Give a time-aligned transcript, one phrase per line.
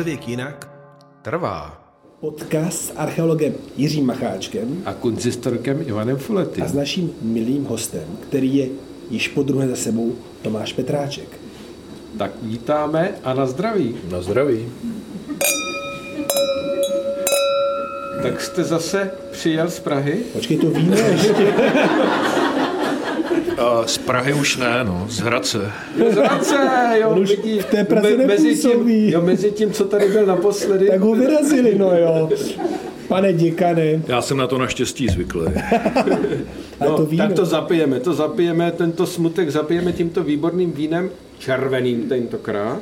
[0.00, 0.68] Středověk jinak
[1.22, 1.82] trvá.
[2.20, 6.62] Podcast s archeologem Jiřím Macháčkem a kunzistorkem Ivanem Fulety.
[6.62, 8.68] a s naším milým hostem, který je
[9.10, 11.40] již po druhé za sebou Tomáš Petráček.
[12.18, 13.96] Tak vítáme a na zdraví.
[14.10, 14.68] Na zdraví.
[18.22, 20.22] Tak jste zase přijel z Prahy?
[20.32, 21.34] Počkej, to víme ještě.
[23.60, 25.72] A z Prahy už ne, no, z Hradce.
[25.96, 26.56] Jo, z Hradce,
[27.00, 27.16] jo.
[27.20, 30.86] Už vidí, v té Praze me- mezi tím, jo, mezi tím, co tady byl naposledy.
[30.88, 32.28] Tak ho vyrazili, no jo.
[33.08, 35.46] Pane děkane, Já jsem na to naštěstí zvyklý.
[36.80, 37.26] a no, to víme.
[37.26, 42.80] tak to zapijeme, to zapijeme, tento smutek zapijeme tímto výborným vínem, červeným tentokrát.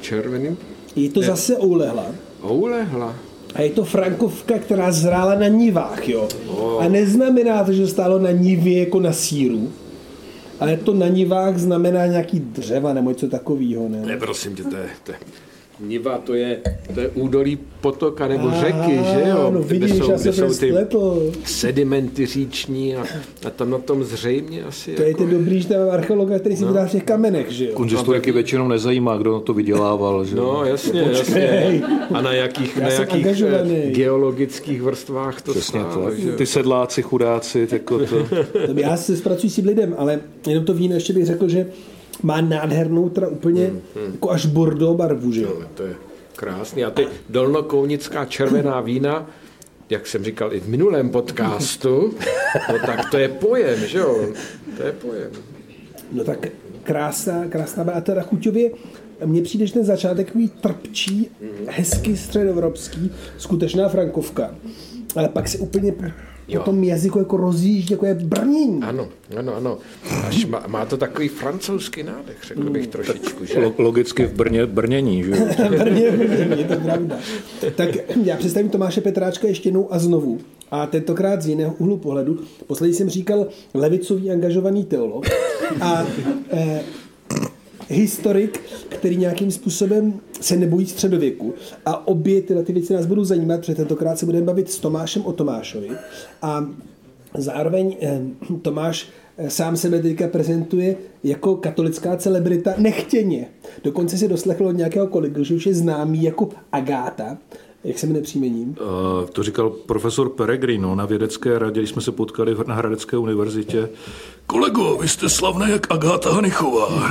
[0.00, 0.56] Červeným.
[0.96, 2.06] Je to zase oulehla.
[2.42, 3.14] Oulehla.
[3.56, 6.28] A je to frankovka, která zrála na nivách, jo.
[6.80, 9.72] A neznamená to, že stálo na nivě jako na síru,
[10.60, 14.02] ale to na nivách znamená nějaký dřeva nebo něco takového, ne?
[14.06, 15.18] Ne, prosím tě, to je, to je.
[15.80, 16.60] Niva, to je,
[16.94, 19.50] to je údolí potoka nebo řeky, že jo?
[19.54, 21.32] No Kde vidíš, jsou, já kde jsou ty spletl.
[21.44, 23.04] sedimenty říční a,
[23.46, 25.18] a tam na tom zřejmě asi To je jako...
[25.24, 26.68] ten dobrý, že tam archeologa, který si No.
[26.68, 27.70] vydá v těch kamenech, že jo?
[27.74, 30.24] Kunzistoriky většinou nezajímá, kdo na to vydělával.
[30.24, 30.36] Že?
[30.36, 31.42] No, jasně, Počkej.
[31.42, 31.82] jasně.
[32.14, 33.76] A na jakých, na jakých angažovaný.
[33.86, 36.18] eh, geologických vrstvách to Přesně stálo, tak.
[36.18, 36.32] že?
[36.32, 38.04] Ty sedláci, chudáci, jako to.
[38.66, 41.66] To Já se s pracujícím lidem, ale jenom to víno ještě bych řekl, že
[42.22, 43.72] má nádhernou, teda úplně
[44.12, 45.62] jako až bordeaux barvu, že jo?
[45.74, 45.94] To je
[46.36, 46.84] krásný.
[46.84, 49.30] A ty dolnokounická červená vína,
[49.90, 52.14] jak jsem říkal i v minulém podcastu,
[52.72, 54.28] no tak to je pojem, že jo?
[54.76, 55.30] To je pojem.
[56.12, 56.48] No tak
[56.82, 58.70] krásná, krásná a teda chuťově
[59.24, 61.30] mně přijde, že ten začátek takový trpčí,
[61.68, 64.54] hezky středoevropský, skutečná frankovka.
[65.16, 65.92] Ale pak se úplně
[66.46, 66.62] po Jo.
[66.62, 68.82] tom jazyku jako rozjíždí, jako je brnění.
[68.82, 69.08] Ano,
[69.38, 69.78] ano, ano.
[70.26, 73.54] Až má, má to takový francouzský nádech, řekl bych trošičku, že?
[73.58, 75.30] Lo- Logicky v Brně, brnění, že?
[75.30, 75.36] jo?
[75.68, 77.18] Brně, Brně, je to pravda.
[77.74, 77.88] Tak
[78.24, 80.38] já představím Tomáše Petráčka ještě jednou a znovu.
[80.70, 82.38] A tentokrát z jiného úhlu pohledu.
[82.66, 85.26] Poslední jsem říkal levicový angažovaný teolog.
[85.80, 86.06] A
[86.52, 86.80] eh,
[87.88, 91.54] historik, který nějakým způsobem se nebojí středověku.
[91.86, 95.26] A obě tyhle ty věci nás budou zajímat, protože tentokrát se budeme bavit s Tomášem
[95.26, 95.90] o Tomášovi.
[96.42, 96.66] A
[97.34, 98.20] zároveň eh,
[98.62, 99.08] Tomáš
[99.38, 103.46] eh, sám sebe teďka prezentuje jako katolická celebrita nechtěně.
[103.84, 107.38] Dokonce si doslechl od nějakého kolegu, že už je známý jako Agáta,
[107.86, 108.68] jak se jmenuje příjmením.
[108.80, 113.16] Uh, to říkal profesor Peregrino na vědecké radě, když jsme se potkali v- na Hradecké
[113.16, 113.88] univerzitě.
[114.46, 116.88] Kolego, vy jste slavný jak Agáta Hanichová.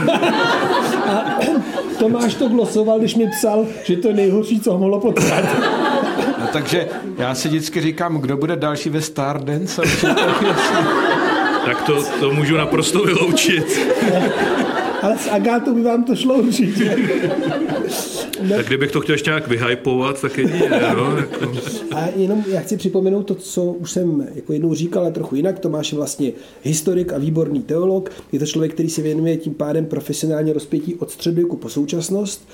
[2.00, 5.46] Tomáš to glosoval, když mi psal, že to je nejhorší, co ho mohlo potkat.
[6.40, 6.88] No, takže
[7.18, 9.82] já si vždycky říkám, kdo bude další ve Stardance.
[9.82, 10.06] a
[11.66, 13.80] tak to, to můžu naprosto vyloučit.
[15.02, 16.98] Ale s Agátou by vám to šlo určitě.
[18.50, 21.18] Tak kdybych to chtěl ještě nějak vyhypovat, tak jedině, no.
[21.18, 21.54] Jako.
[21.92, 25.60] A jenom já chci připomenout to, co už jsem jako jednou říkal, ale trochu jinak.
[25.60, 26.32] Tomáš je vlastně
[26.64, 28.12] historik a výborný teolog.
[28.32, 32.48] Je to člověk, který se věnuje tím pádem profesionálně rozpětí od středověku po současnost.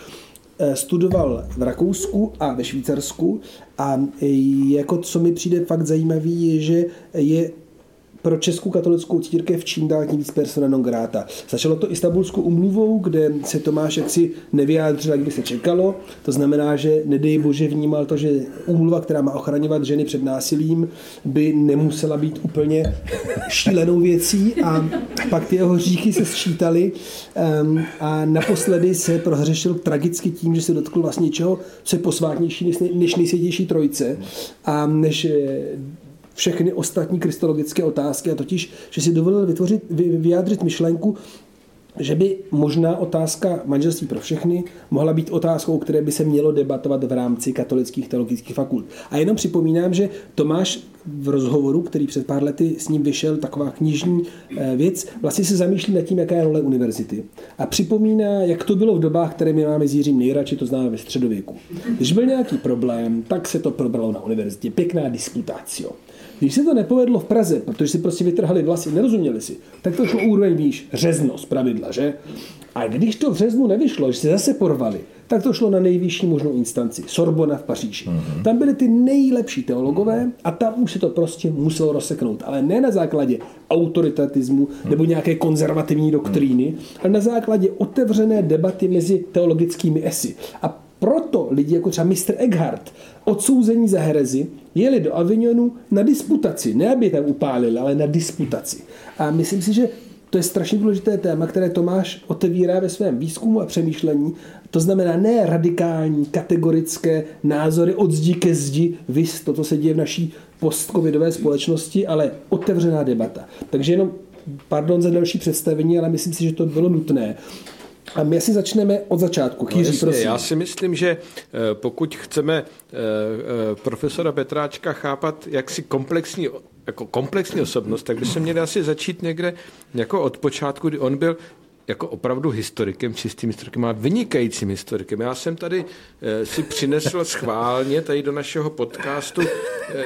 [0.60, 3.42] Eh, Studoval v Rakousku a ve Švýcarsku
[3.78, 4.02] a
[4.68, 7.52] jako co mi přijde fakt zajímavý, je, že je
[8.22, 11.26] pro českou katolickou církev čím dál tím víc persona non grata.
[11.50, 15.96] Začalo to Istanbulskou umluvou, kde se Tomáš jaksi nevyjádřil, jak by se čekalo.
[16.26, 18.30] To znamená, že nedej bože vnímal to, že
[18.66, 20.90] úmluva, která má ochraňovat ženy před násilím,
[21.26, 22.96] by nemusela být úplně
[23.50, 24.90] šílenou věcí a
[25.30, 26.92] pak ty jeho hříchy se sčítaly
[28.00, 32.78] a naposledy se prohřešil tragicky tím, že se dotkl vlastně něčeho, co je posvátnější než,
[32.94, 34.18] než nejsvětější trojce
[34.66, 35.28] a než
[36.34, 41.16] všechny ostatní kristologické otázky, a totiž, že si dovolil vytvořit, vy- vyjádřit myšlenku,
[42.00, 47.04] že by možná otázka manželství pro všechny mohla být otázkou, které by se mělo debatovat
[47.04, 48.86] v rámci katolických teologických fakult.
[49.12, 53.72] A jenom připomínám, že Tomáš v rozhovoru, který před pár lety s ním vyšel, taková
[53.72, 54.24] knižní
[54.58, 57.24] eh, věc, vlastně se zamýšlí nad tím, jaká je role univerzity.
[57.58, 60.90] A připomíná, jak to bylo v dobách, které my máme s Jiřím nejradši, to známe
[60.90, 61.56] ve středověku.
[61.98, 64.72] Když byl nějaký problém, tak se to probralo na univerzitě.
[64.72, 65.92] Pěkná disputácio.
[66.42, 70.06] Když se to nepovedlo v Praze, protože si prostě vytrhali vlasy, nerozuměli si, tak to
[70.06, 72.14] šlo úroveň výš, řezno z pravidla, že?
[72.76, 76.26] A když to v řeznu nevyšlo, že se zase porvali, tak to šlo na nejvyšší
[76.26, 78.06] možnou instanci, Sorbona v Paříži.
[78.06, 78.44] Mm-hmm.
[78.44, 82.44] Tam byly ty nejlepší teologové a tam už se to prostě muselo rozseknout.
[82.46, 83.38] Ale ne na základě
[83.70, 90.36] autoritatismu nebo nějaké konzervativní doktríny, ale na základě otevřené debaty mezi teologickými esy.
[90.62, 92.34] A proto lidi jako třeba Mr.
[92.38, 92.94] Eckhart,
[93.24, 96.74] odsouzení za herezi, jeli do Avignonu na disputaci.
[96.74, 98.84] Ne, aby je tam upálili, ale na disputaci.
[99.18, 99.90] A myslím si, že
[100.30, 104.34] to je strašně důležité téma, které Tomáš otevírá ve svém výzkumu a přemýšlení.
[104.72, 109.94] To znamená ne radikální, kategorické názory od zdi ke zdi, vys to, co se děje
[109.94, 113.46] v naší postcovidové společnosti, ale otevřená debata.
[113.70, 114.12] Takže jenom
[114.70, 117.36] pardon za další představení, ale myslím si, že to bylo nutné.
[118.16, 119.66] A my asi začneme od začátku.
[119.66, 120.26] Kýří, no jasně, prosím.
[120.26, 122.64] Já si myslím, že eh, pokud chceme eh,
[122.94, 126.48] eh, profesora Petráčka chápat jaksi komplexní
[126.88, 129.54] jako komplexní osobnost, tak by se měli asi začít někde
[129.94, 131.38] jako od počátku, kdy on byl
[131.92, 135.22] jako opravdu historikem, čistým historikem a vynikajícím historikem.
[135.22, 135.86] Já jsem tady
[136.22, 139.48] e, si přinesl schválně tady do našeho podcastu e,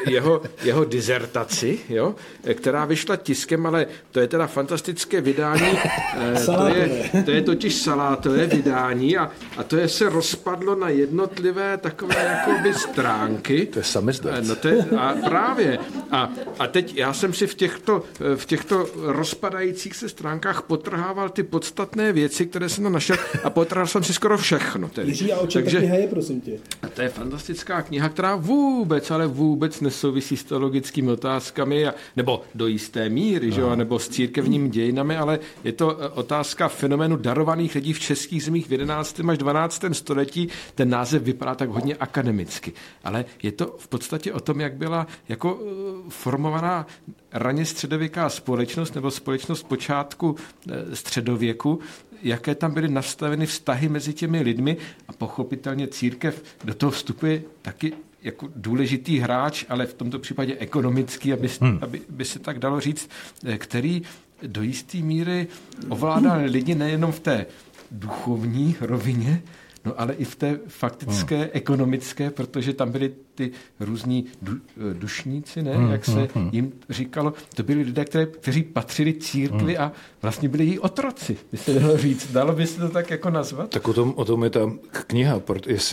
[0.09, 5.77] jeho, jeho dizertaci, jo, e, která vyšla tiskem, ale to je teda fantastické vydání.
[6.17, 10.89] E, to, je, to je totiž salátové vydání a, a to je se rozpadlo na
[10.89, 13.65] jednotlivé takové jakoby stránky.
[13.65, 14.33] To je samizdat.
[14.33, 15.79] E, no to je, a právě.
[16.11, 16.29] A,
[16.59, 18.03] a teď já jsem si v těchto,
[18.35, 23.49] v těchto rozpadajících se stránkách potrhával ty podstatné podstatné věci, které jsem tam našel a
[23.49, 24.89] potrhl jsem si skoro všechno.
[24.89, 25.07] Tedy.
[25.07, 26.59] Jiří, a o čem Takže, kniha je, prosím tě?
[26.93, 32.67] To je fantastická kniha, která vůbec, ale vůbec nesouvisí s teologickými otázkami, a, nebo do
[32.67, 37.75] jisté míry, že jo, nebo s církevními dějinami, ale je to e, otázka fenomenu darovaných
[37.75, 39.19] lidí v českých zemích v 11.
[39.29, 39.85] až 12.
[39.91, 40.47] století.
[40.75, 42.73] Ten název vypadá tak hodně akademicky,
[43.03, 46.87] ale je to v podstatě o tom, jak byla jako e, formovaná
[47.35, 50.35] raně středověká společnost nebo společnost počátku
[50.71, 51.79] e, středověku,
[52.21, 54.77] jaké tam byly nastaveny vztahy mezi těmi lidmi
[55.07, 57.93] a pochopitelně církev do toho vstupuje taky
[58.23, 61.79] jako důležitý hráč, ale v tomto případě ekonomický, aby, hmm.
[61.81, 63.09] aby by se tak dalo říct,
[63.45, 64.01] e, který
[64.47, 65.47] do jisté míry
[65.89, 67.45] ovládal lidi nejenom v té
[67.91, 69.41] duchovní rovině,
[69.85, 71.49] No ale i v té faktické hmm.
[71.51, 74.51] ekonomické, protože tam byli ty různí du,
[74.91, 75.75] eh, dušníci, ne?
[75.75, 76.49] Hmm, jak se hmm, hmm.
[76.51, 77.33] jim říkalo.
[77.55, 79.83] To byli lidé, které, kteří patřili církvi hmm.
[79.83, 79.91] a
[80.21, 82.31] vlastně byli její otroci, by se dalo říct.
[82.31, 83.69] Dalo by se to tak jako nazvat?
[83.69, 85.41] Tak o tom, o tom je ta kniha,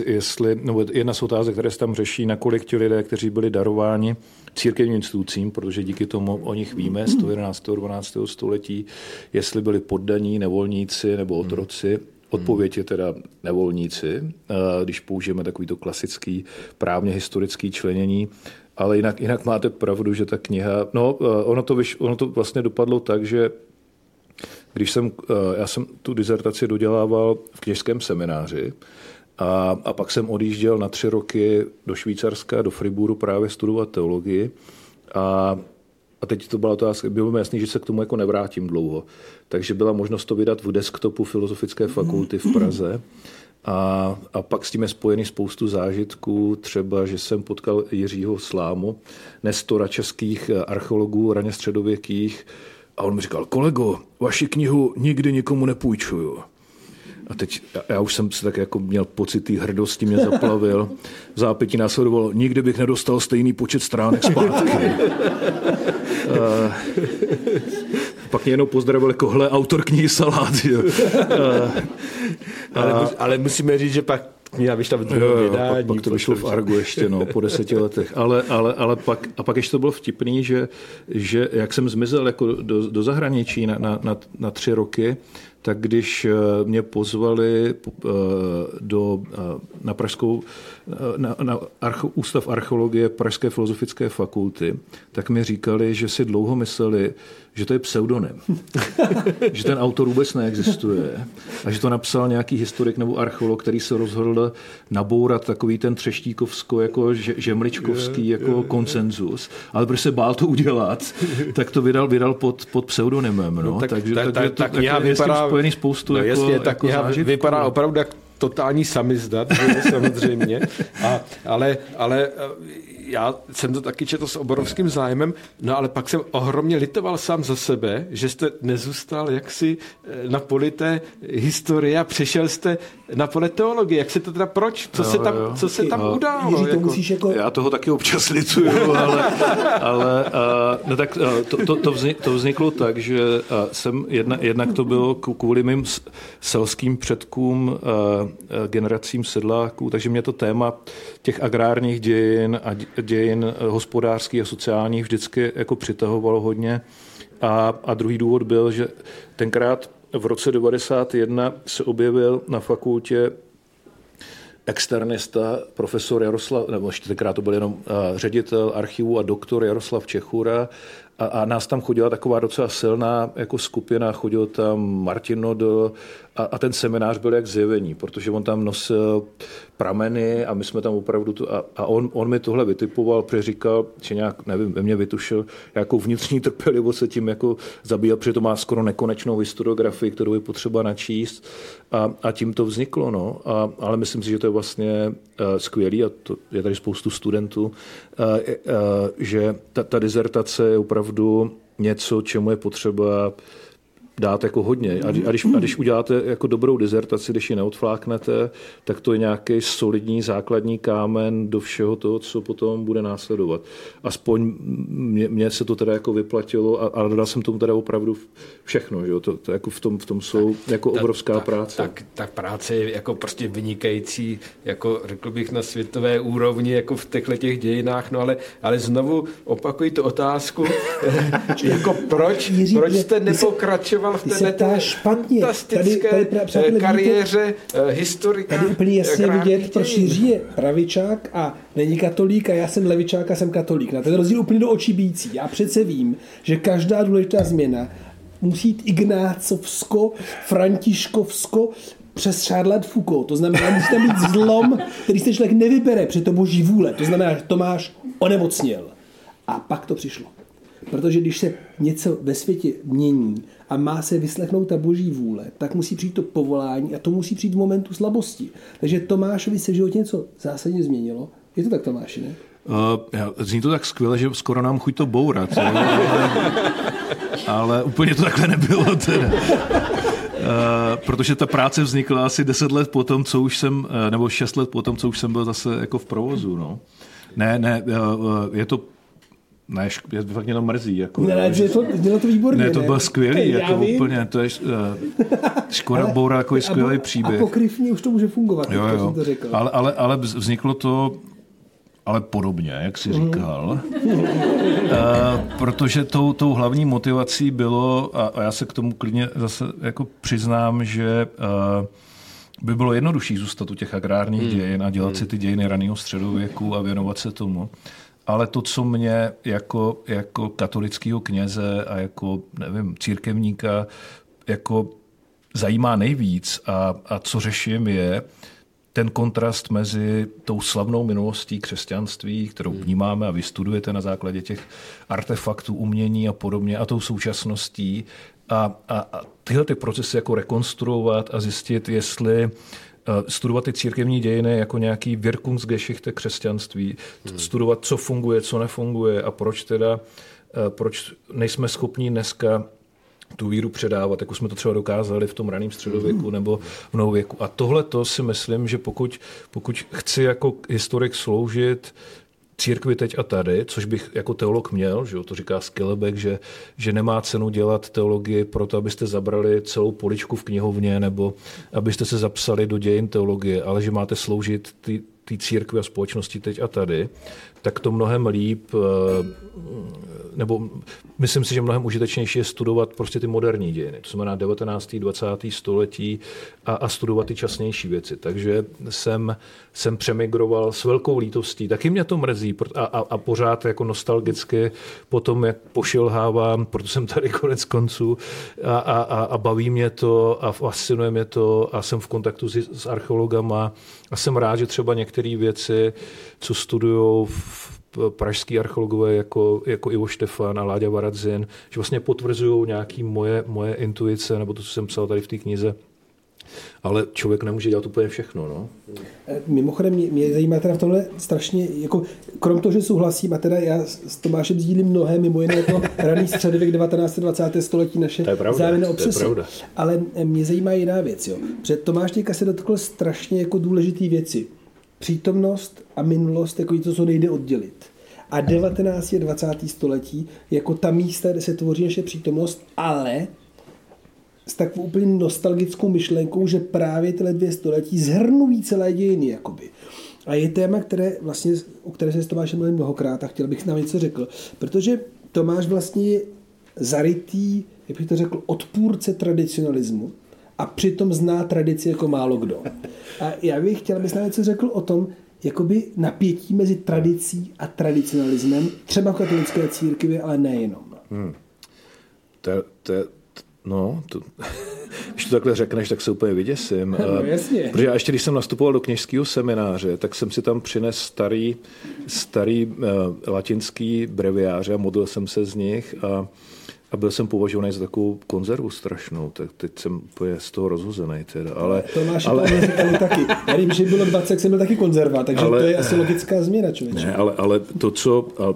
[0.06, 4.16] jestli, nebo jedna z otázek, které se tam řeší, nakolik ti lidé, kteří byli darováni
[4.54, 7.62] církevním institucím, protože díky tomu o nich víme z 11.
[7.62, 8.16] 12.
[8.24, 8.86] století,
[9.32, 11.98] jestli byli poddaní, nevolníci nebo otroci,
[12.32, 14.34] Odpověď je teda nevolníci,
[14.84, 16.44] když použijeme takovýto klasický
[16.78, 18.28] právně historický členění.
[18.76, 21.14] Ale jinak, jinak máte pravdu, že ta kniha, no
[21.44, 23.50] ono to, ono to vlastně dopadlo tak, že
[24.74, 25.12] když jsem,
[25.56, 28.72] já jsem tu dizertaci dodělával v kněžském semináři,
[29.38, 34.50] a, a pak jsem odjížděl na tři roky do Švýcarska, do Friburu právě studovat teologii.
[35.14, 35.58] A
[36.22, 39.04] a teď to byla otázka, bylo mi jasný, že se k tomu jako nevrátím dlouho.
[39.48, 43.00] Takže byla možnost to vydat v desktopu Filozofické fakulty v Praze.
[43.64, 48.98] A, a pak s tím je spojený spoustu zážitků, třeba, že jsem potkal Jiřího Slámu,
[49.42, 52.46] nestora českých archeologů raně středověkých,
[52.96, 56.38] a on mi říkal, kolego, vaši knihu nikdy nikomu nepůjčuju.
[57.26, 60.90] A teď já už jsem se tak jako měl pocit té hrdosti, mě zaplavil.
[61.34, 64.70] V zápětí následovalo, nikdy bych nedostal stejný počet stránek zpátky.
[66.32, 66.72] uh,
[68.30, 70.64] pak mě jenom pozdravil jako hle, autor knihy Salát.
[70.64, 70.82] Jo.
[70.82, 70.90] Uh,
[72.74, 75.76] ale, ale musíme říct, že pak kniha vyšla v druhém vydání.
[75.76, 78.12] Pak, pak to vyšlo v Argu ještě, no, po deseti letech.
[78.16, 80.68] Ale, ale, ale pak, a pak ještě to bylo vtipný, že,
[81.08, 85.16] že jak jsem zmizel jako do, do zahraničí na, na, na, na tři roky,
[85.62, 86.30] tak když eh,
[86.64, 88.08] mě pozvali eh,
[88.80, 89.36] do, eh,
[89.84, 90.42] na Pražskou,
[91.16, 94.78] na, na archo, Ústav archeologie Pražské filozofické fakulty,
[95.12, 97.14] tak mi říkali, že si dlouho mysleli,
[97.54, 98.40] že to je pseudonym.
[99.52, 101.26] že ten autor vůbec neexistuje.
[101.64, 104.52] A že to napsal nějaký historik nebo archeolog, který se rozhodl
[104.90, 109.50] nabourat takový ten třeštíkovsko, jako žemličkovský jako konsenzus.
[109.72, 111.14] Ale protože se bál to udělat,
[111.52, 113.54] tak to vydal, vydal pod, pod pseudonymem.
[113.54, 113.62] No.
[113.62, 116.80] no tak, takže, ta, ta, ta, kniha vypadá, spojený spoustu no, jako, jasně, ta jako
[116.80, 117.26] kniha zážitků.
[117.28, 117.66] vypadá no.
[117.66, 118.08] opravdu jak
[118.42, 119.48] totální samizdat,
[119.90, 120.60] samozřejmě.
[121.04, 122.28] A, ale, ale
[123.06, 127.44] já jsem to taky četl s obrovským zájmem, no ale pak jsem ohromně litoval sám
[127.44, 132.78] za sebe, že jste nezůstal jaksi eh, na poli té historie a přešel jste
[133.14, 133.98] na pole teologie.
[133.98, 134.88] Jak se to teda, proč?
[134.92, 135.52] Co jo, se tam, jo.
[135.56, 136.14] co se tam no.
[136.14, 136.50] událo?
[136.50, 136.80] Jiří, to jako...
[136.80, 137.30] Musíš jako...
[137.30, 139.24] Já toho taky občas lituju, ale,
[139.80, 143.40] ale uh, no tak uh, to, to, to, vznik, to vzniklo tak, že uh,
[143.72, 145.84] jsem jedna, jednak to bylo kvůli mým
[146.40, 148.28] selským předkům, uh,
[148.68, 150.80] generacím sedláků, takže mě to téma
[151.22, 156.80] těch agrárních dějin a dějin eh, hospodářských a sociálních vždycky jako přitahovalo hodně.
[157.40, 158.88] A, a druhý důvod byl, že
[159.36, 163.30] tenkrát v roce 1991 se objevil na fakultě
[164.66, 167.78] externista, profesor Jaroslav, nebo ještě tenkrát to byl jenom uh,
[168.16, 170.68] ředitel archivu a doktor Jaroslav Čechura
[171.18, 175.92] a, a nás tam chodila taková docela silná jako skupina, chodil tam Martin Nodl
[176.36, 179.24] a, a ten seminář byl jak zjevení, protože on tam nosil
[179.76, 183.42] prameny a my jsme tam opravdu, tu, a, a on, on mi tohle vytipoval, protože
[183.42, 188.32] říkal, že nějak, nevím, ve mně vytušil, jakou vnitřní trpělivost se tím jako zabíjel, protože
[188.32, 191.44] to má skoro nekonečnou historiografii, kterou je potřeba načíst
[191.92, 193.40] a, a tím to vzniklo, no.
[193.44, 197.10] A, ale myslím si, že to je vlastně uh, skvělý a to je tady spoustu
[197.10, 197.70] studentů, uh,
[198.26, 203.32] uh, že ta, ta dizertace je opravdu něco, čemu je potřeba
[204.20, 205.00] dát jako hodně.
[205.00, 208.50] A, a, když, a když uděláte jako dobrou dizertaci, když ji neodfláknete,
[208.84, 213.60] tak to je nějaký solidní základní kámen do všeho toho, co potom bude následovat.
[214.02, 214.54] Aspoň
[215.28, 218.16] mně, se to teda jako vyplatilo a, a dodal jsem tomu teda opravdu
[218.64, 219.06] všechno.
[219.06, 219.20] Že?
[219.20, 221.76] To, to jako v, tom, v tom jsou tak, jako obrovská tak, práce.
[221.76, 227.06] Tak, tak práce je jako prostě vynikající, jako řekl bych na světové úrovni, jako v
[227.06, 230.64] těchto těch dějinách, no ale, ale znovu opakuji tu otázku,
[231.64, 235.40] jako proč, proč jste nepokračoval pokračoval v té špatně.
[235.68, 238.56] Tady, tady, přátelé, kariéře vidíte, historika.
[238.56, 243.30] Tady úplně jasně vidět, proč Jiří je pravičák a není katolík a já jsem levičák
[243.30, 243.92] a jsem katolík.
[243.92, 245.30] Na ten rozdíl úplně do očí bící.
[245.32, 247.88] Já přece vím, že každá důležitá změna
[248.40, 250.12] musí jít Ignácovsko,
[250.46, 251.70] Františkovsko,
[252.14, 253.28] přes Charlotte Foucault.
[253.28, 256.92] To znamená, musíte mít zlom, který se člověk nevybere při to boží vůle.
[256.92, 258.90] To znamená, že Tomáš onemocněl.
[259.46, 260.26] A pak to přišlo.
[260.90, 265.74] Protože když se něco ve světě mění a má se vyslechnout ta boží vůle, tak
[265.74, 268.48] musí přijít to povolání a to musí přijít v momentu slabosti.
[268.80, 271.28] Takže Tomášovi se v životě něco zásadně změnilo.
[271.56, 272.34] Je to tak, Tomáši, ne?
[272.68, 272.74] Uh,
[273.38, 275.98] zní to tak skvěle, že skoro nám chuť to bourat, ale,
[277.46, 279.26] ale úplně to takhle nebylo teda.
[279.26, 284.28] Uh, protože ta práce vznikla asi 10 let po tom, co už jsem, uh, nebo
[284.28, 286.56] 6 let po tom, co už jsem byl zase jako v provozu.
[286.56, 286.78] No.
[287.36, 287.82] Ne, ne,
[288.52, 288.80] je to
[289.72, 290.96] ne, je fakt jenom mrzí.
[290.96, 292.64] Jako, ne, ne, že to, dělalo to výborně.
[292.64, 293.94] Ne, to bylo skvělý, jako vím.
[293.94, 294.70] úplně, to je uh,
[295.70, 297.40] Škoda ale, Boura, jako je skvělý příběh.
[297.40, 298.98] A pokryvně už to může fungovat, jo, jo.
[298.98, 299.48] Jsem to řekl.
[299.52, 301.16] Ale, ale, ale vzniklo to
[302.06, 303.24] ale podobně, jak jsi mhm.
[303.24, 303.80] říkal.
[304.04, 304.12] Mm.
[304.12, 304.28] uh,
[305.58, 310.06] protože tou, tou hlavní motivací bylo, a, a já se k tomu klidně zase jako
[310.20, 311.26] přiznám, že
[311.80, 311.86] uh,
[312.62, 314.48] by bylo jednodušší zůstat u těch agrárních mm.
[314.48, 315.14] dějin a dělat mm.
[315.14, 317.70] si ty dějiny raného středověku a věnovat se tomu
[318.26, 323.86] ale to, co mě jako, jako katolického kněze a jako, nevím, církevníka
[324.46, 324.90] jako
[325.54, 328.22] zajímá nejvíc a, a co řeším je
[328.92, 332.80] ten kontrast mezi tou slavnou minulostí křesťanství, kterou hmm.
[332.80, 334.68] vnímáme a vystudujete na základě těch
[335.08, 338.04] artefaktů, umění a podobně, a tou současností
[338.48, 342.50] a, a, a tyhle ty procesy jako rekonstruovat a zjistit, jestli
[343.28, 347.38] studovat ty církevní dějiny jako nějaký Wirkungsgeschichte křesťanství, hmm.
[347.38, 350.00] studovat, co funguje, co nefunguje a proč teda,
[350.54, 352.64] eh, proč nejsme schopni dneska
[353.36, 356.32] tu víru předávat, jako jsme to třeba dokázali v tom raném středověku hmm.
[356.32, 357.42] nebo v novověku.
[357.42, 361.94] A tohle to si myslím, že pokud, pokud chci jako historik sloužit
[362.62, 366.38] církvi teď a tady, což bych jako teolog měl, že jo, to říká Skillebek, že,
[366.76, 371.34] že nemá cenu dělat teologii proto, abyste zabrali celou poličku v knihovně nebo
[371.72, 376.40] abyste se zapsali do dějin teologie, ale že máte sloužit ty, té církvi a společnosti
[376.40, 377.08] teď a tady,
[377.62, 379.26] tak to mnohem líp, eh,
[380.36, 380.68] nebo
[381.18, 384.96] myslím si, že mnohem užitečnější je studovat prostě ty moderní dějiny, to znamená 19.
[384.96, 385.26] 20.
[385.50, 386.20] století
[386.66, 388.16] a, a studovat ty časnější věci.
[388.16, 389.36] Takže jsem,
[389.72, 391.68] jsem přemigroval s velkou lítostí.
[391.68, 394.70] Taky mě to mrzí a, a, a pořád jako nostalgicky
[395.08, 398.18] potom, jak pošilhávám, proto jsem tady konec konců
[398.64, 402.56] a, a, a baví mě to a fascinuje mě to a jsem v kontaktu s,
[402.56, 403.72] s archeologama
[404.10, 405.92] a jsem rád, že třeba některé věci,
[406.40, 407.26] co studují
[408.08, 413.74] pražský archeologové jako, jako Ivo Štefan a Láďa Varadzin, že vlastně potvrzují nějaké moje, moje
[413.74, 415.74] intuice, nebo to, co jsem psal tady v té knize,
[416.82, 418.48] ale člověk nemůže dělat úplně všechno.
[418.48, 418.68] No.
[419.28, 422.02] E, mimochodem, mě, mě zajímá teda v tomhle strašně, jako,
[422.40, 426.28] krom toho, že souhlasím, a teda já s Tomášem sdílím mnohé, mimo jiné jako raný
[426.28, 427.18] středověk 19.
[427.18, 427.62] 20.
[427.62, 428.24] století naše
[428.56, 429.24] zájemné obsesy.
[429.76, 431.28] Ale mě zajímá jiná věc.
[431.28, 431.36] Jo.
[431.62, 434.46] Před Tomáš teďka se dotkl strašně jako důležitý věci.
[435.02, 437.84] Přítomnost a minulost jako něco, co nejde oddělit.
[438.30, 439.14] A 19.
[439.14, 439.46] 20.
[439.66, 443.26] století jako ta místa, kde se tvoří naše přítomnost, ale
[444.46, 449.28] s takovou úplně nostalgickou myšlenkou, že právě tyhle dvě století zhrnují celé dějiny.
[449.28, 449.70] Jakoby.
[450.26, 451.54] A je téma, které vlastně,
[451.84, 454.28] o které se s Tomášem mluvil mnohokrát a chtěl bych nám něco řekl.
[454.58, 455.00] Protože
[455.32, 456.20] Tomáš vlastně je
[456.76, 460.12] zarytý, jak bych to řekl, odpůrce tradicionalismu
[460.58, 462.62] a přitom zná tradici jako málo kdo.
[463.20, 465.08] A já bych chtěl, abys nám něco řekl o tom,
[465.44, 470.84] jakoby napětí mezi tradicí a tradicionalismem, třeba v katolické církvi, ale nejenom.
[471.10, 471.34] Hmm.
[472.40, 472.50] To,
[472.82, 472.92] to,
[473.64, 474.20] no, to,
[475.14, 476.96] když to takhle řekneš, tak se úplně vyděsím.
[477.06, 477.68] No, jasně.
[477.72, 481.56] Protože já ještě, když jsem nastupoval do kněžského semináře, tak jsem si tam přinesl starý,
[482.06, 482.84] starý uh,
[483.26, 486.28] latinský breviáře a modlil jsem se z nich a,
[486.92, 491.24] a byl jsem považovaný za takovou konzervu strašnou, tak teď jsem úplně z toho rozhozený
[491.32, 491.82] teda, ale...
[491.94, 492.42] To máš ale,
[492.82, 493.26] ale taky.
[493.46, 496.42] Já když mi bylo 20, jsem byl taky konzerva, takže ale, to je asi logická
[496.42, 497.06] změna, člověče.
[497.06, 498.28] Ne, ale, ale to, co...
[498.38, 498.54] A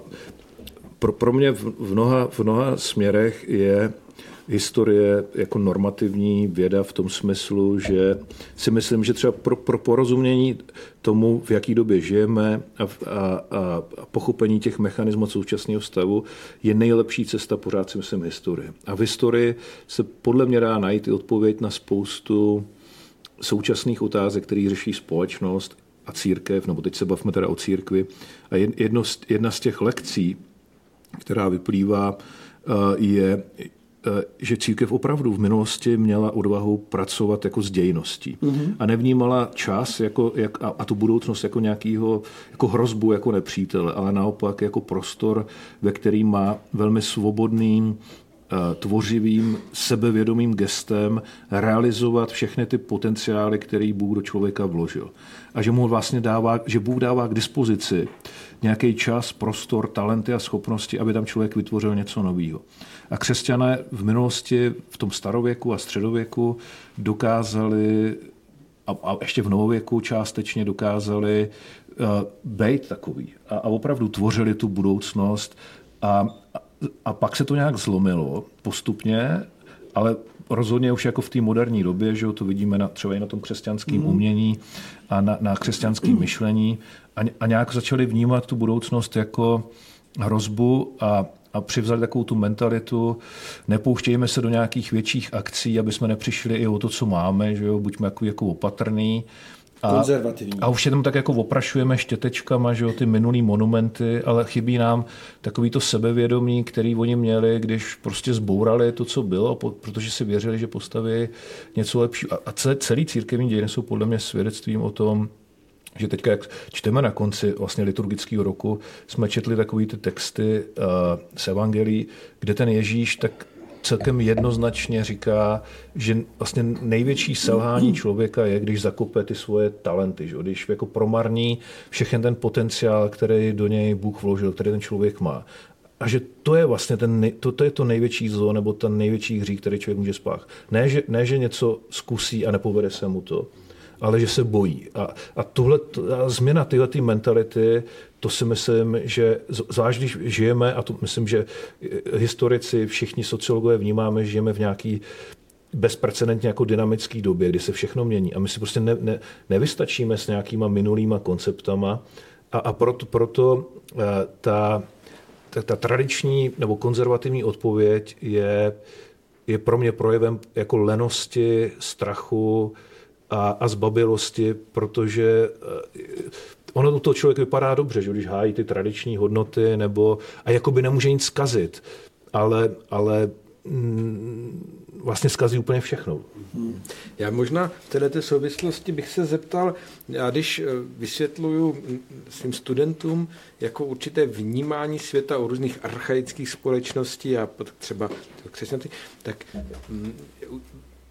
[0.99, 3.93] pro, pro mě v, v, mnoha, v mnoha směrech je
[4.47, 8.19] historie jako normativní věda v tom smyslu, že
[8.55, 10.57] si myslím, že třeba pro, pro porozumění
[11.01, 12.87] tomu, v jaký době žijeme a, a,
[13.51, 16.23] a pochopení těch mechanismů současného stavu
[16.63, 18.73] je nejlepší cesta pořád si myslím historie.
[18.85, 19.55] A v historii
[19.87, 22.65] se podle mě dá najít i odpověď na spoustu
[23.41, 28.05] současných otázek, které řeší společnost a církev, nebo teď se bavíme teda o církvi.
[28.51, 30.35] A jedno, jedna z těch lekcí,
[31.19, 33.43] která vyplývá, eh, je,
[34.39, 38.75] že církev opravdu v minulosti měla odvahu pracovat jako s dějností mm-hmm.
[38.79, 42.21] a nevnímala čas jako, jak, a, a tu budoucnost jako nějakého
[42.51, 45.47] jako hrozbu, jako nepřítele, ale naopak jako prostor,
[45.81, 48.26] ve který má velmi svobodným eh,
[48.79, 55.09] tvořivým, sebevědomým gestem realizovat všechny ty potenciály, který Bůh do člověka vložil.
[55.53, 58.07] A že mu vlastně dává, že Bůh dává k dispozici
[58.61, 62.61] nějaký čas, prostor, talenty a schopnosti, aby tam člověk vytvořil něco nového.
[63.09, 66.57] A křesťané v minulosti, v tom starověku a středověku
[66.97, 68.15] dokázali
[68.87, 71.49] a, a ještě v novověku částečně dokázali
[71.99, 72.05] uh,
[72.43, 75.57] být takový a, a opravdu tvořili tu budoucnost
[76.01, 76.27] a,
[77.05, 79.43] a pak se to nějak zlomilo postupně,
[79.95, 80.15] ale
[80.49, 83.39] rozhodně už jako v té moderní době, že to vidíme na, třeba i na tom
[83.39, 84.05] křesťanském mm.
[84.05, 84.59] umění
[85.09, 86.19] a na, na křesťanském mm.
[86.19, 86.77] myšlení
[87.15, 89.69] a, a nějak začali vnímat tu budoucnost jako
[90.19, 93.17] hrozbu a a přivzali takovou tu mentalitu,
[93.67, 97.65] nepouštějme se do nějakých větších akcí, aby jsme nepřišli i o to, co máme, že
[97.65, 99.23] jo, buďme jako, jako opatrný.
[99.81, 100.59] A, Konzervativní.
[100.59, 105.05] A už jenom tak jako oprašujeme štětečkama, že jo, ty minulý monumenty, ale chybí nám
[105.41, 110.59] takový to sebevědomí, který oni měli, když prostě zbourali to, co bylo, protože si věřili,
[110.59, 111.29] že postaví
[111.75, 112.31] něco lepšího.
[112.45, 115.29] A celý církevní dějiny jsou podle mě svědectvím o tom,
[115.99, 120.85] že teďka, jak čteme na konci vlastně liturgického roku, jsme četli takový ty texty uh,
[121.35, 122.05] z Evangelii,
[122.39, 123.47] kde ten Ježíš tak
[123.87, 125.61] celkem jednoznačně říká,
[125.95, 130.37] že vlastně největší selhání člověka je, když zakope ty svoje talenty, že?
[130.41, 135.45] když jako promarní všechen ten potenciál, který do něj Bůh vložil, který ten člověk má.
[135.99, 139.39] A že to je vlastně ten, to, to, je to největší zlo, nebo ten největší
[139.39, 140.47] hřích, který člověk může spát.
[140.71, 143.47] Ne že, ne, že něco zkusí a nepovede se mu to,
[144.01, 144.87] ale že se bojí.
[144.95, 145.79] A, a tuhle
[146.17, 147.83] a změna tyhle ty mentality,
[148.19, 151.45] to si myslím, že zvlášť když žijeme, a to myslím, že
[152.13, 155.01] historici, všichni sociologové vnímáme, že žijeme v nějaký
[155.73, 158.33] bezprecedentně jako dynamický době, kdy se všechno mění.
[158.33, 162.03] A my si prostě ne, ne, nevystačíme s nějakýma minulýma konceptama.
[162.51, 164.05] A, a proto, proto eh,
[164.41, 164.83] ta,
[165.49, 168.73] ta, ta tradiční nebo konzervativní odpověď je,
[169.47, 172.73] je pro mě projevem jako lenosti, strachu,
[173.29, 176.31] a, a zbabilosti, protože eh,
[176.77, 180.81] ono u toho člověk vypadá dobře, že když hájí ty tradiční hodnoty, nebo a jakoby
[180.81, 181.83] nemůže nic zkazit,
[182.33, 183.29] ale, ale
[183.65, 186.19] mm, vlastně zkazí úplně všechno.
[186.53, 186.83] Hmm.
[187.17, 189.75] Já možná v této souvislosti bych se zeptal,
[190.09, 190.65] já když eh,
[190.97, 191.77] vysvětluju
[192.29, 193.27] svým studentům
[193.59, 198.09] jako určité vnímání světa o různých archaických společností a třeba
[198.51, 198.91] křesťanství,
[199.23, 199.45] tak
[199.89, 200.13] mm,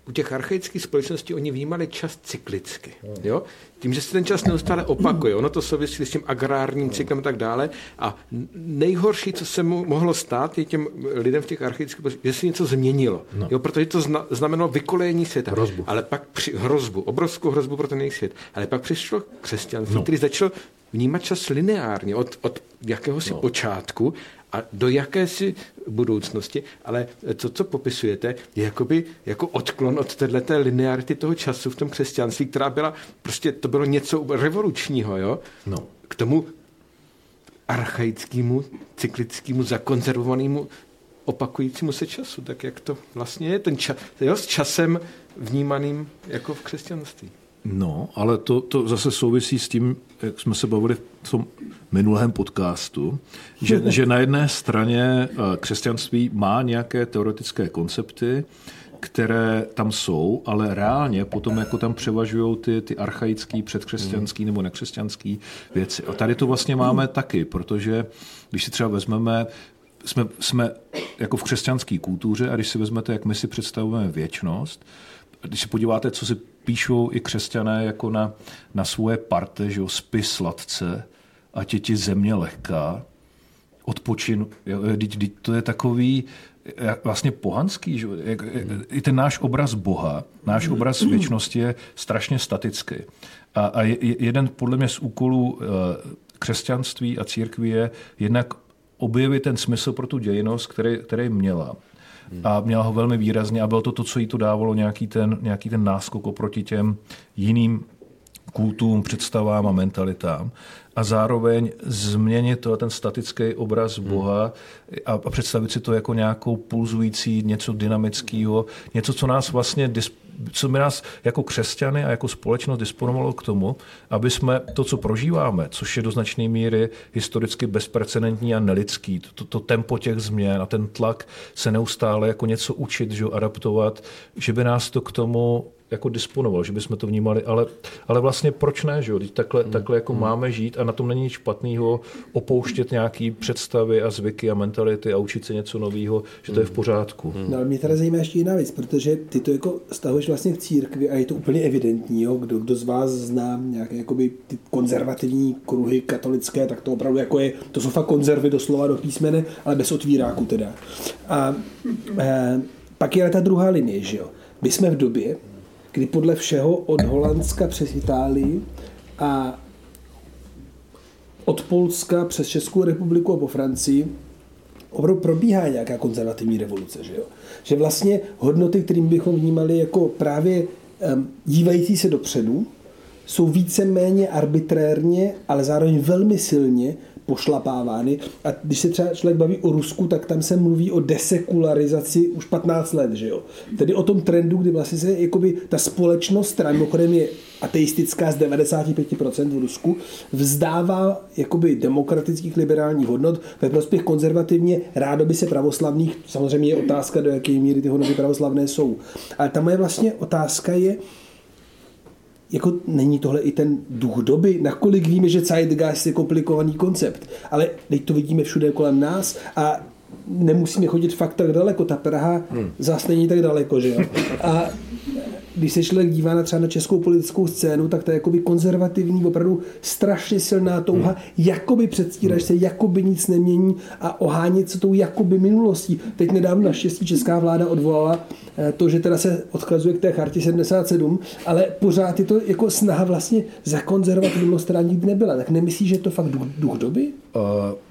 [0.08, 2.92] u těch archaických společností oni vnímali čas cyklicky.
[3.24, 3.42] Jo?
[3.78, 5.34] Tím, že se ten čas neustále opakuje.
[5.34, 7.70] Ono to souvisí s tím agrárním cyklem a tak dále.
[7.98, 8.16] A
[8.54, 12.46] nejhorší, co se mu mohlo stát, je těm lidem v těch archaických společnostech, že se
[12.46, 13.22] něco změnilo.
[13.34, 13.48] No.
[13.50, 13.58] Jo?
[13.58, 15.50] Protože to znamenalo vykolejení světa.
[15.50, 15.84] Hrozbu.
[15.86, 18.32] Ale pak při hrozbu, obrovskou hrozbu pro ten jejich svět.
[18.54, 20.02] Ale pak přišlo křesťanství, no.
[20.02, 20.52] který začal
[20.92, 23.40] vnímat čas lineárně od, od jakéhosi no.
[23.40, 24.14] počátku
[24.56, 25.54] a do jakési
[25.88, 31.76] budoucnosti, ale to, co popisujete, je jakoby jako odklon od této linearity toho času v
[31.76, 35.40] tom křesťanství, která byla, prostě to bylo něco revolučního, jo?
[35.66, 35.76] No.
[36.08, 36.46] K tomu
[37.68, 38.64] archaickému,
[38.96, 40.68] cyklickému, zakonzervovanému
[41.24, 45.00] opakujícímu se času, tak jak to vlastně je ten čas, jo, s časem
[45.36, 47.30] vnímaným jako v křesťanství.
[47.72, 51.46] No, ale to, to zase souvisí s tím, jak jsme se bavili v tom
[51.92, 53.18] minulém podcastu,
[53.62, 58.44] že, že na jedné straně eh, křesťanství má nějaké teoretické koncepty,
[59.00, 65.36] které tam jsou, ale reálně potom jako tam převažují ty, ty archaické, předkřesťanské nebo nekřesťanské
[65.74, 66.02] věci.
[66.04, 68.06] A tady to vlastně máme taky, protože
[68.50, 69.46] když si třeba vezmeme
[70.04, 70.70] jsme, jsme
[71.18, 74.86] jako v křesťanské kultuře a když si vezmete, jak my si představujeme věčnost,
[75.42, 78.32] když se podíváte, co si píšou i křesťané jako na,
[78.74, 81.04] na svoje parte, že jo, spy sladce,
[81.54, 83.02] ať je ti země lehká,
[83.84, 84.80] odpočin, jo,
[85.42, 86.24] to je takový,
[87.04, 87.98] vlastně pohanský.
[87.98, 88.08] Že?
[88.90, 92.94] I ten náš obraz Boha, náš obraz věčnosti je strašně statický.
[93.54, 95.66] A, a jeden podle mě z úkolů eh,
[96.38, 98.54] křesťanství a církví je jednak
[98.98, 101.76] objevit ten smysl pro tu dějinost, který, který měla.
[102.44, 105.38] A měla ho velmi výrazně a bylo to to, co jí to dávalo nějaký ten,
[105.40, 106.96] nějaký ten náskok oproti těm
[107.36, 107.84] jiným
[108.52, 110.50] kultům, představám a mentalitám
[110.96, 114.08] a zároveň změnit to, ten statický obraz hmm.
[114.08, 114.52] Boha
[115.06, 119.90] a, a představit si to jako nějakou pulzující, něco dynamického, něco, co nás vlastně
[120.52, 123.76] co by nás jako křesťany a jako společnost disponovalo k tomu,
[124.10, 129.28] aby jsme to, co prožíváme, což je do značné míry historicky bezprecedentní a nelidský, to,
[129.34, 134.04] to, to tempo těch změn a ten tlak se neustále jako něco učit, že adaptovat,
[134.36, 137.66] že by nás to k tomu jako disponoval, že bychom to vnímali, ale,
[138.08, 139.20] ale vlastně proč ne, že jo?
[139.34, 139.72] Takhle, hmm.
[139.72, 140.22] takhle jako hmm.
[140.22, 142.00] máme žít a na tom není nic špatného
[142.32, 146.66] opouštět nějaký představy a zvyky a mentality a učit se něco nového, že to je
[146.66, 146.74] v hmm.
[146.74, 147.30] pořádku.
[147.30, 147.50] Hmm.
[147.50, 150.58] No ale mě teda zajímá ještě jiná věc, protože ty to jako stahuješ vlastně k
[150.58, 152.34] církvi a je to úplně evidentní, jo?
[152.34, 157.38] Kdo, kdo z vás zná nějaké jakoby ty konzervativní kruhy katolické, tak to opravdu jako
[157.38, 160.72] je, to jsou fakt konzervy doslova do písmene, ale bez otvíráku teda.
[161.28, 161.54] A
[162.18, 162.60] e,
[162.98, 164.30] pak je ta druhá linie, že jo?
[164.62, 165.36] My jsme v době,
[165.96, 168.62] kdy podle všeho od Holandska přes Itálii
[169.18, 169.60] a
[171.44, 174.08] od Polska přes Českou republiku a po Francii
[174.90, 177.04] opravdu probíhá nějaká konzervativní revoluce.
[177.04, 177.22] Že, jo?
[177.62, 182.66] že vlastně hodnoty, kterým bychom vnímali jako právě um, dívající se dopředu,
[183.26, 186.96] jsou více-méně arbitrérně, ale zároveň velmi silně
[187.26, 188.18] pošlapávány.
[188.44, 192.44] A když se třeba člověk baví o Rusku, tak tam se mluví o desekularizaci už
[192.44, 193.42] 15 let, že jo.
[193.78, 197.28] Tedy o tom trendu, kdy vlastně se jakoby ta společnost, která mimochodem je
[197.60, 199.96] ateistická z 95% v Rusku,
[200.32, 206.18] vzdává jakoby demokratických liberálních hodnot ve prospěch konzervativně rádoby se pravoslavných.
[206.26, 208.96] Samozřejmě je otázka, do jaké míry ty hodnoty pravoslavné jsou.
[209.38, 210.96] Ale ta moje vlastně otázka je,
[212.52, 214.58] jako není tohle i ten duch doby?
[214.62, 219.80] Nakolik víme, že Zeitgeist je komplikovaný koncept, ale teď to vidíme všude kolem nás a
[220.26, 221.84] nemusíme chodit fakt tak daleko.
[221.84, 222.72] Ta Praha hmm.
[222.78, 224.00] zase není tak daleko, že jo?
[224.42, 224.64] A
[225.56, 229.24] když se člověk dívá na třeba na českou politickou scénu, tak to je jakoby konzervativní,
[229.24, 231.16] opravdu strašně silná touha, hmm.
[231.38, 236.00] jakoby předstírat, se jakoby nic nemění a ohánět se tou jakoby minulostí.
[236.16, 238.26] Teď nedávno naštěstí česká vláda odvolala
[238.58, 242.70] eh, to, že teda se odkazuje k té chartě 77, ale pořád je to jako
[242.70, 245.36] snaha vlastně zakonzervovat minulost, která nikdy nebyla.
[245.36, 247.12] Tak nemyslíš, že je to fakt duch, duch doby?
[247.36, 247.42] Uh,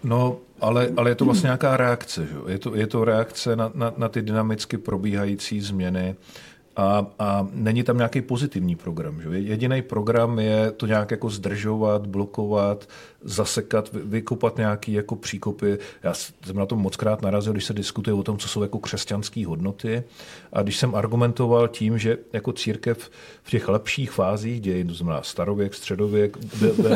[0.04, 2.26] no, ale, ale je to vlastně nějaká reakce.
[2.26, 2.52] Že?
[2.52, 6.16] Je, to, je to reakce na, na, na ty dynamicky probíhající změny.
[6.76, 9.22] A, a není tam nějaký pozitivní program.
[9.32, 12.88] Jediný program je to nějak jako zdržovat, blokovat,
[13.26, 15.78] zasekat, vykopat nějaký jako příkopy.
[16.04, 18.80] Já jsem na tom moc krát narazil, když se diskutuje o tom, co jsou jako
[18.80, 20.04] křesťanské hodnoty.
[20.54, 23.12] A když jsem argumentoval tím, že jako církev
[23.44, 26.90] v těch lepších fázích dějin, to znamená starověk, středověk, by, by,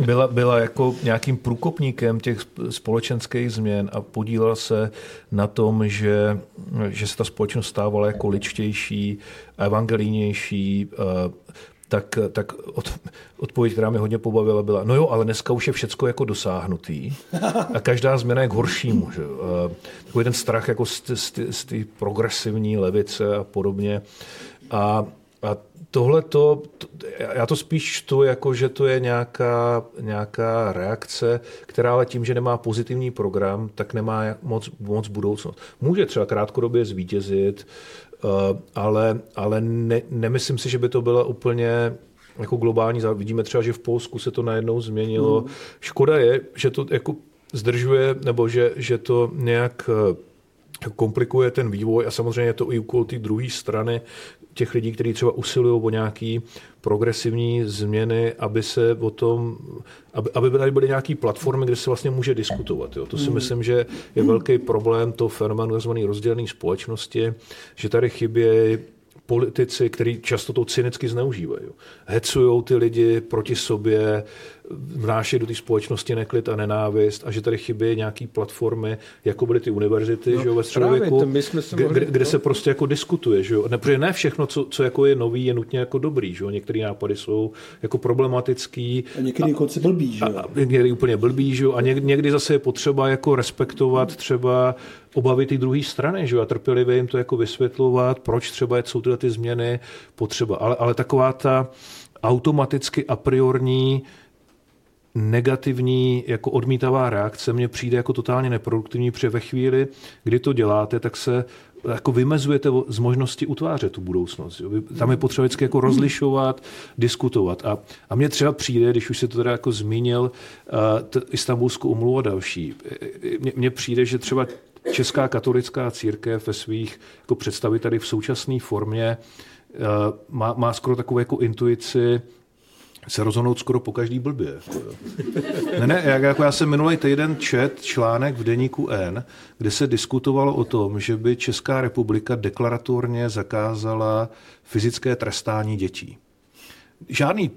[0.04, 4.90] byla, byla jako nějakým průkopníkem těch společenských změn a podílela se
[5.32, 6.40] na tom, že,
[6.88, 9.18] že se ta společnost stávala jako ličtější,
[9.58, 11.50] evangelijnější, eh,
[11.90, 13.00] tak, tak od,
[13.38, 17.12] odpověď, která mě hodně pobavila, byla, no jo, ale dneska už je všecko jako dosáhnutý
[17.74, 19.10] a každá změna je k horšímu.
[19.10, 19.22] Že?
[20.06, 24.02] Takový ten strach jako z té progresivní levice a podobně.
[24.70, 25.06] A,
[25.42, 25.56] a
[25.90, 26.62] tohle to,
[27.34, 32.34] já to spíš čtu jako, že to je nějaká, nějaká reakce, která ale tím, že
[32.34, 35.58] nemá pozitivní program, tak nemá moc, moc budoucnost.
[35.80, 37.66] Může třeba krátkodobě zvítězit,
[38.74, 41.94] ale, ale ne, nemyslím si, že by to byla úplně
[42.38, 45.40] jako globální Vidíme třeba, že v Polsku se to najednou změnilo.
[45.40, 45.46] Mm.
[45.80, 47.16] Škoda je, že to jako
[47.52, 52.78] zdržuje, nebo že, že to nějak eh, komplikuje ten vývoj a samozřejmě je to i
[52.78, 54.00] úkol té druhé strany,
[54.54, 56.42] těch lidí, kteří třeba usilují o nějaký
[56.80, 59.58] progresivní změny, aby se o tom,
[60.14, 62.96] aby, aby tady byly nějaké platformy, kde se vlastně může diskutovat.
[62.96, 63.06] Jo.
[63.06, 63.34] To si hmm.
[63.34, 65.90] myslím, že je velký problém toho fenoménu tzv.
[66.06, 67.34] rozdělené společnosti,
[67.74, 68.78] že tady chybějí
[69.26, 71.66] politici, kteří často to cynicky zneužívají.
[72.06, 74.24] Hecují ty lidi proti sobě,
[74.70, 79.60] vnášet do té společnosti neklid a nenávist a že tady chybí nějaký platformy, jako byly
[79.60, 81.42] ty univerzity no, že jo, ve středověku, kde, mohli,
[81.88, 83.42] kde, kde se prostě jako diskutuje.
[83.42, 83.68] Že jo?
[83.68, 86.34] Ne, protože ne všechno, co, co jako je nový, je nutně jako dobrý.
[86.34, 86.50] Že jo?
[86.50, 87.52] Některé nápady jsou
[87.82, 89.04] jako problematický.
[89.18, 90.12] A někdy konce blbý.
[90.12, 90.36] Že jo?
[90.36, 91.54] A, a někdy úplně blbý.
[91.54, 91.72] Že jo?
[91.72, 94.74] A někdy, někdy zase je potřeba jako respektovat třeba
[95.14, 99.00] obavy ty druhé strany, že jo, a trpělivě jim to jako vysvětlovat, proč třeba jsou
[99.00, 99.80] tyhle ty změny
[100.14, 100.56] potřeba.
[100.56, 101.70] Ale, ale taková ta
[102.22, 104.02] automaticky a priorní
[105.14, 109.88] negativní jako odmítavá reakce mně přijde jako totálně neproduktivní, protože ve chvíli,
[110.24, 111.44] kdy to děláte, tak se
[111.88, 114.60] jako vymezujete z možnosti utvářet tu budoucnost.
[114.60, 114.70] Jo.
[114.98, 116.62] Tam je potřeba vždycky jako rozlišovat,
[116.98, 117.64] diskutovat.
[117.64, 117.78] A,
[118.10, 122.18] a mně třeba přijde, když už se to teda jako zmínil, uh, t- Istanbulskou umluvu
[122.18, 122.74] a další,
[123.56, 124.46] mně přijde, že třeba
[124.92, 129.16] Česká katolická církev ve svých jako představitelích v současné formě
[129.70, 129.86] uh,
[130.28, 132.20] má, má skoro takovou jako intuici,
[133.08, 134.54] se rozhodnout skoro po každý blbě.
[134.66, 139.24] Jako ne, ne, jak, jako já jsem minulý týden čet článek v deníku N,
[139.58, 144.28] kde se diskutovalo o tom, že by Česká republika deklaratorně zakázala
[144.62, 146.18] fyzické trestání dětí.
[147.08, 147.50] Žádný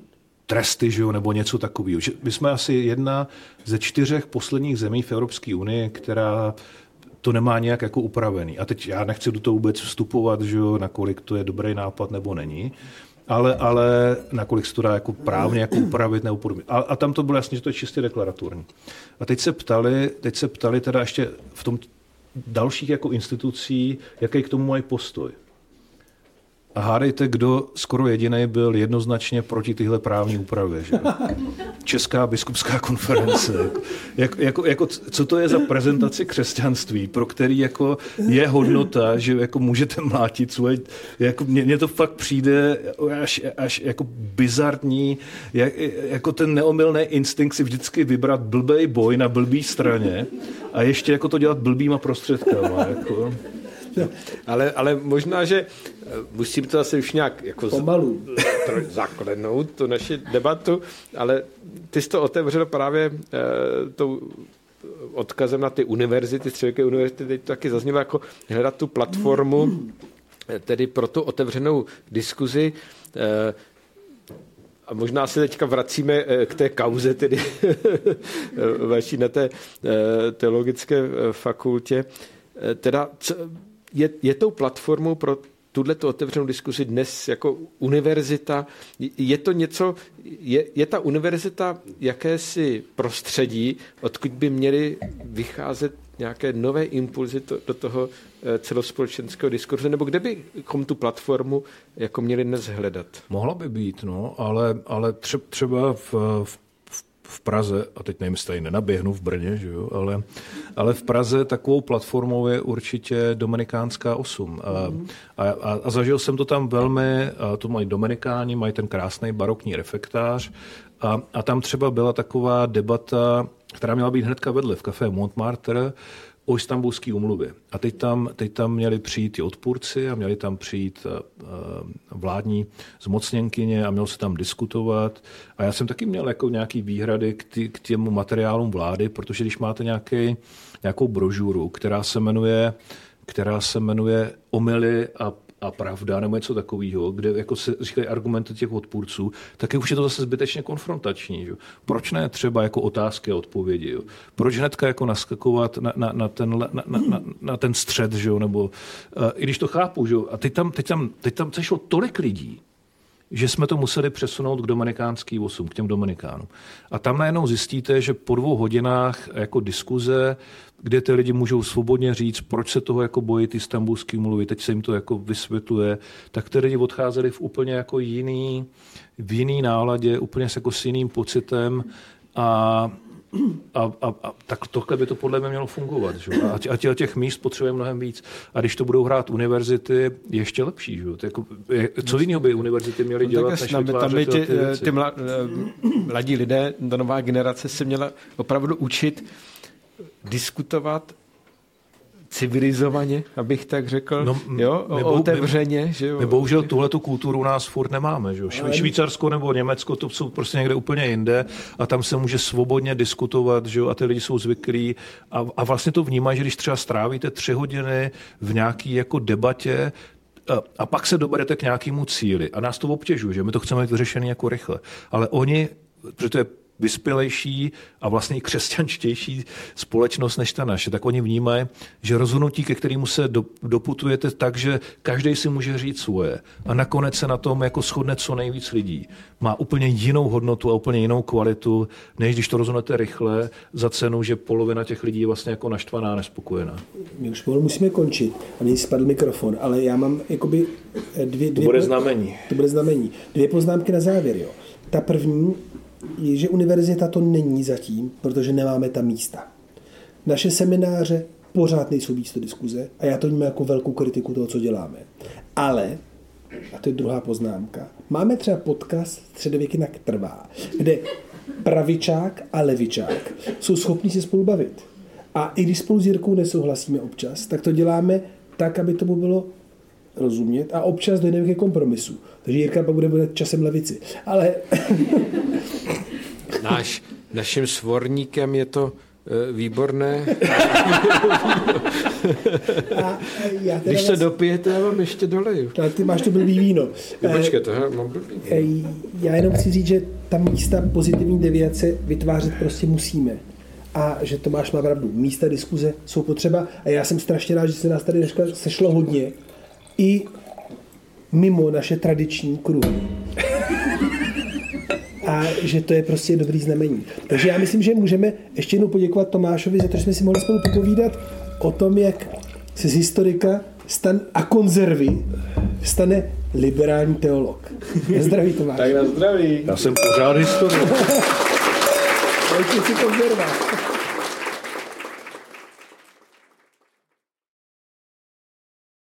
[0.46, 2.02] tresty, že jo, nebo něco takového.
[2.24, 3.28] My jsme asi jedna
[3.66, 6.56] ze čtyřech posledních zemí v Evropské unii, která
[7.22, 8.60] to nemá nějak jako upravený.
[8.60, 12.12] A teď já nechci do toho vůbec vstupovat, že jo, nakolik to je dobrý nápad
[12.12, 12.72] nebo není
[13.28, 16.64] ale, ale nakolik se to dá jako právně jako upravit nebo podobně.
[16.68, 18.66] A, a tam to bylo jasně, že to je čistě deklaratorní.
[19.20, 21.80] A teď se ptali, teď se ptali teda ještě v tom
[22.48, 25.32] dalších jako institucí, jaký k tomu mají postoj.
[26.76, 30.84] A hádejte, kdo skoro jediný byl jednoznačně proti tyhle právní úpravě.
[30.84, 31.00] Že?
[31.84, 33.54] Česká biskupská konference.
[34.18, 39.34] Jak, jako, jako, co to je za prezentaci křesťanství, pro který jako je hodnota, že
[39.34, 40.78] jako můžete mlátit svoje...
[41.20, 42.78] Jako, mně, mně to fakt přijde
[43.22, 45.18] až, až jako bizarní,
[45.54, 45.74] jak,
[46.10, 50.26] jako ten neomylný instinkt si vždycky vybrat blbej boj na blbý straně
[50.74, 52.86] a ještě jako to dělat blbýma prostředkama.
[52.90, 53.34] Jako.
[54.48, 58.22] Ale, ale možná, že eh, musím to asi už nějak jako Pomalu.
[58.90, 60.82] zaklenout, tu naši debatu,
[61.18, 61.44] ale
[61.90, 63.20] ty jsi to otevřel právě uh,
[63.96, 64.22] tou
[65.14, 69.80] odkazem na ty univerzity, středověké univerzity, teď to taky zaznělo jako hledat tu platformu,
[70.48, 72.74] eh, tedy pro tu otevřenou diskuzi.
[74.88, 77.38] A možná se teďka vracíme k té kauze, tedy
[78.88, 79.50] vaší na té
[80.38, 81.02] teologické
[81.32, 82.06] fakultě.
[82.76, 83.10] Teda
[83.94, 85.38] je, je tou platformou pro
[85.72, 88.68] tuhle otevřenou diskusi dnes jako univerzita.
[89.18, 96.84] Je to něco, je, je ta univerzita jakési prostředí, odkud by měly vycházet nějaké nové
[96.84, 98.10] impulzy to, do toho
[98.44, 101.64] eh, celospolečenského diskurzu, nebo kde bychom tu platformu
[101.98, 103.08] jako měli dnes hledat?
[103.30, 105.14] Mohla by být, no, ale, ale
[105.50, 106.60] třeba v, v
[107.28, 110.24] v Praze, a teď nevím, jestli nenaběhnu v Brně, že jo, ale,
[110.76, 114.62] ale v Praze takovou platformou je určitě Dominikánská 8.
[114.64, 114.70] A,
[115.38, 119.32] a, a, a zažil jsem to tam velmi, a to mají Dominikáni, mají ten krásný
[119.32, 120.52] barokní refektář
[121.02, 125.94] a, a tam třeba byla taková debata, která měla být hnedka vedle v kafé Montmartre,
[126.46, 127.54] o istambulské umluvě.
[127.72, 131.50] A teď tam, teď tam měli přijít i odpůrci a měli tam přijít uh,
[132.12, 132.66] vládní
[133.02, 135.24] zmocněnkyně a mělo se tam diskutovat.
[135.58, 139.44] A já jsem taky měl jako nějaký výhrady k, tý, k těm materiálům vlády, protože
[139.44, 140.38] když máte nějaký,
[140.84, 142.74] nějakou brožuru, která se jmenuje
[143.26, 148.54] která se jmenuje Omily a a pravda nebo něco takového, kde jako se říkají argumenty
[148.54, 151.46] těch odpůrců, tak je už je to zase zbytečně konfrontační.
[151.46, 151.54] Že?
[151.86, 153.90] Proč ne třeba jako otázky a odpovědi?
[153.90, 154.02] Jo?
[154.36, 158.32] Proč hnedka jako naskakovat na, na, na, ten, na, na, na, na ten střed, že?
[158.32, 158.72] nebo uh,
[159.36, 160.16] i když to chápu, že?
[160.32, 162.62] a teď tam, teď tam, teď tam sešlo tolik lidí,
[163.34, 166.48] že jsme to museli přesunout k Dominikánský 8, k těm Dominikánům.
[166.92, 170.38] A tam najednou zjistíte, že po dvou hodinách jako diskuze,
[170.82, 174.62] kde ty lidi můžou svobodně říct, proč se toho jako bojí ty stambulský mluvy, teď
[174.62, 175.98] se jim to jako vysvětluje,
[176.32, 178.66] tak ty lidi odcházeli v úplně jako jiný,
[179.18, 181.84] v jiný náladě, úplně s jako s jiným pocitem
[182.36, 182.92] a
[183.74, 186.16] a, a, a tak tohle by to podle mě mělo fungovat.
[186.16, 186.32] Že?
[186.70, 188.24] A, tě, a těch míst potřebuje mnohem víc.
[188.54, 190.98] A když to budou hrát univerzity, ještě lepší.
[190.98, 191.04] Že?
[191.18, 194.48] To jako, je, co jiného by univerzity měly no, dělat, než tam, tam by ty,
[194.84, 195.14] ty mla,
[196.06, 199.26] mladí lidé, ta nová generace se měla opravdu učit
[200.24, 201.14] diskutovat
[202.34, 205.86] civilizovaně, abych tak řekl, no, jo, my otevřeně.
[205.86, 206.20] My, že jo.
[206.20, 208.36] My bohužel tuhle tu kulturu u nás furt nemáme.
[208.36, 208.50] Že jo.
[208.72, 211.46] Švýcarsko nebo Německo, to jsou prostě někde úplně jinde
[211.80, 214.96] a tam se může svobodně diskutovat že jo, a ty lidi jsou zvyklí
[215.32, 219.92] a, a vlastně to vnímají, že když třeba strávíte tři hodiny v nějaký jako debatě,
[220.50, 223.60] a, a pak se doberete k nějakému cíli a nás to obtěžuje, že my to
[223.60, 224.80] chceme mít vyřešené jako rychle.
[225.12, 225.70] Ale oni,
[226.16, 226.46] protože to je
[226.84, 229.44] vyspělejší a vlastně i křesťanštější
[229.76, 231.66] společnost než ta naše, tak oni vnímají,
[232.02, 233.30] že rozhodnutí, ke kterému se
[233.64, 238.16] doputujete tak, že každý si může říct svoje a nakonec se na tom jako shodne
[238.16, 239.08] co nejvíc lidí,
[239.40, 241.88] má úplně jinou hodnotu a úplně jinou kvalitu,
[242.20, 246.16] než když to rozhodnete rychle za cenu, že polovina těch lidí je vlastně jako naštvaná,
[246.16, 246.76] nespokojená.
[247.20, 250.68] My už pomalu musíme končit a mě spadl mikrofon, ale já mám jakoby
[251.16, 251.52] eh, dvě...
[251.52, 252.36] dvě to bude znamení.
[252.50, 253.12] To bude znamení.
[253.34, 254.38] Dvě poznámky na závěr.
[254.38, 254.50] Jo.
[254.90, 255.56] Ta první
[256.18, 259.48] je, že univerzita to není zatím, protože nemáme tam místa.
[260.26, 264.60] Naše semináře pořád nejsou místo diskuze a já to vnímám jako velkou kritiku toho, co
[264.60, 264.98] děláme.
[265.56, 265.98] Ale,
[266.74, 271.00] a to je druhá poznámka, máme třeba podcast Středověky na trvá, kde
[271.64, 274.82] pravičák a levičák jsou schopni si spolu bavit.
[275.36, 278.22] A i když spolu s Jirkou nesouhlasíme občas, tak to děláme
[278.58, 279.46] tak, aby tomu bylo
[280.16, 282.18] rozumět a občas dojdeme ke kompromisu.
[282.44, 284.00] Takže Jirka pak bude, bude časem levici.
[284.26, 284.56] Ale...
[286.64, 290.26] Náš, naším svorníkem je to e, výborné.
[293.04, 293.20] A
[293.62, 294.20] já Když se vás...
[294.20, 295.72] dopijete, já vám ještě doleju.
[295.80, 296.88] Ale ty máš to blbý víno.
[297.22, 298.90] Jo, počkej, to mám blbý víno.
[299.22, 303.32] Já jenom chci říct, že ta místa pozitivní deviace vytvářet prostě musíme
[303.96, 305.10] a že Tomáš má pravdu.
[305.14, 308.92] Místa diskuze jsou potřeba a já jsem strašně rád, že se nás tady dneska sešlo
[308.92, 309.32] hodně
[309.98, 310.22] i
[311.32, 313.02] mimo naše tradiční kruhy.
[315.34, 317.04] A že to je prostě dobrý znamení.
[317.28, 320.42] Takže já myslím, že můžeme ještě jednou poděkovat Tomášovi za to, že jsme si mohli
[320.42, 321.20] spolu popovídat
[321.60, 322.28] o tom, jak
[322.76, 325.18] se z historika stan a konzervy
[325.84, 327.72] stane liberální teolog.
[328.18, 328.78] Na zdraví, Tomáš.
[328.78, 329.60] Tak na zdraví.
[329.66, 330.82] Já jsem pořád historik.
[332.56, 333.93] Pojďte si konzerva.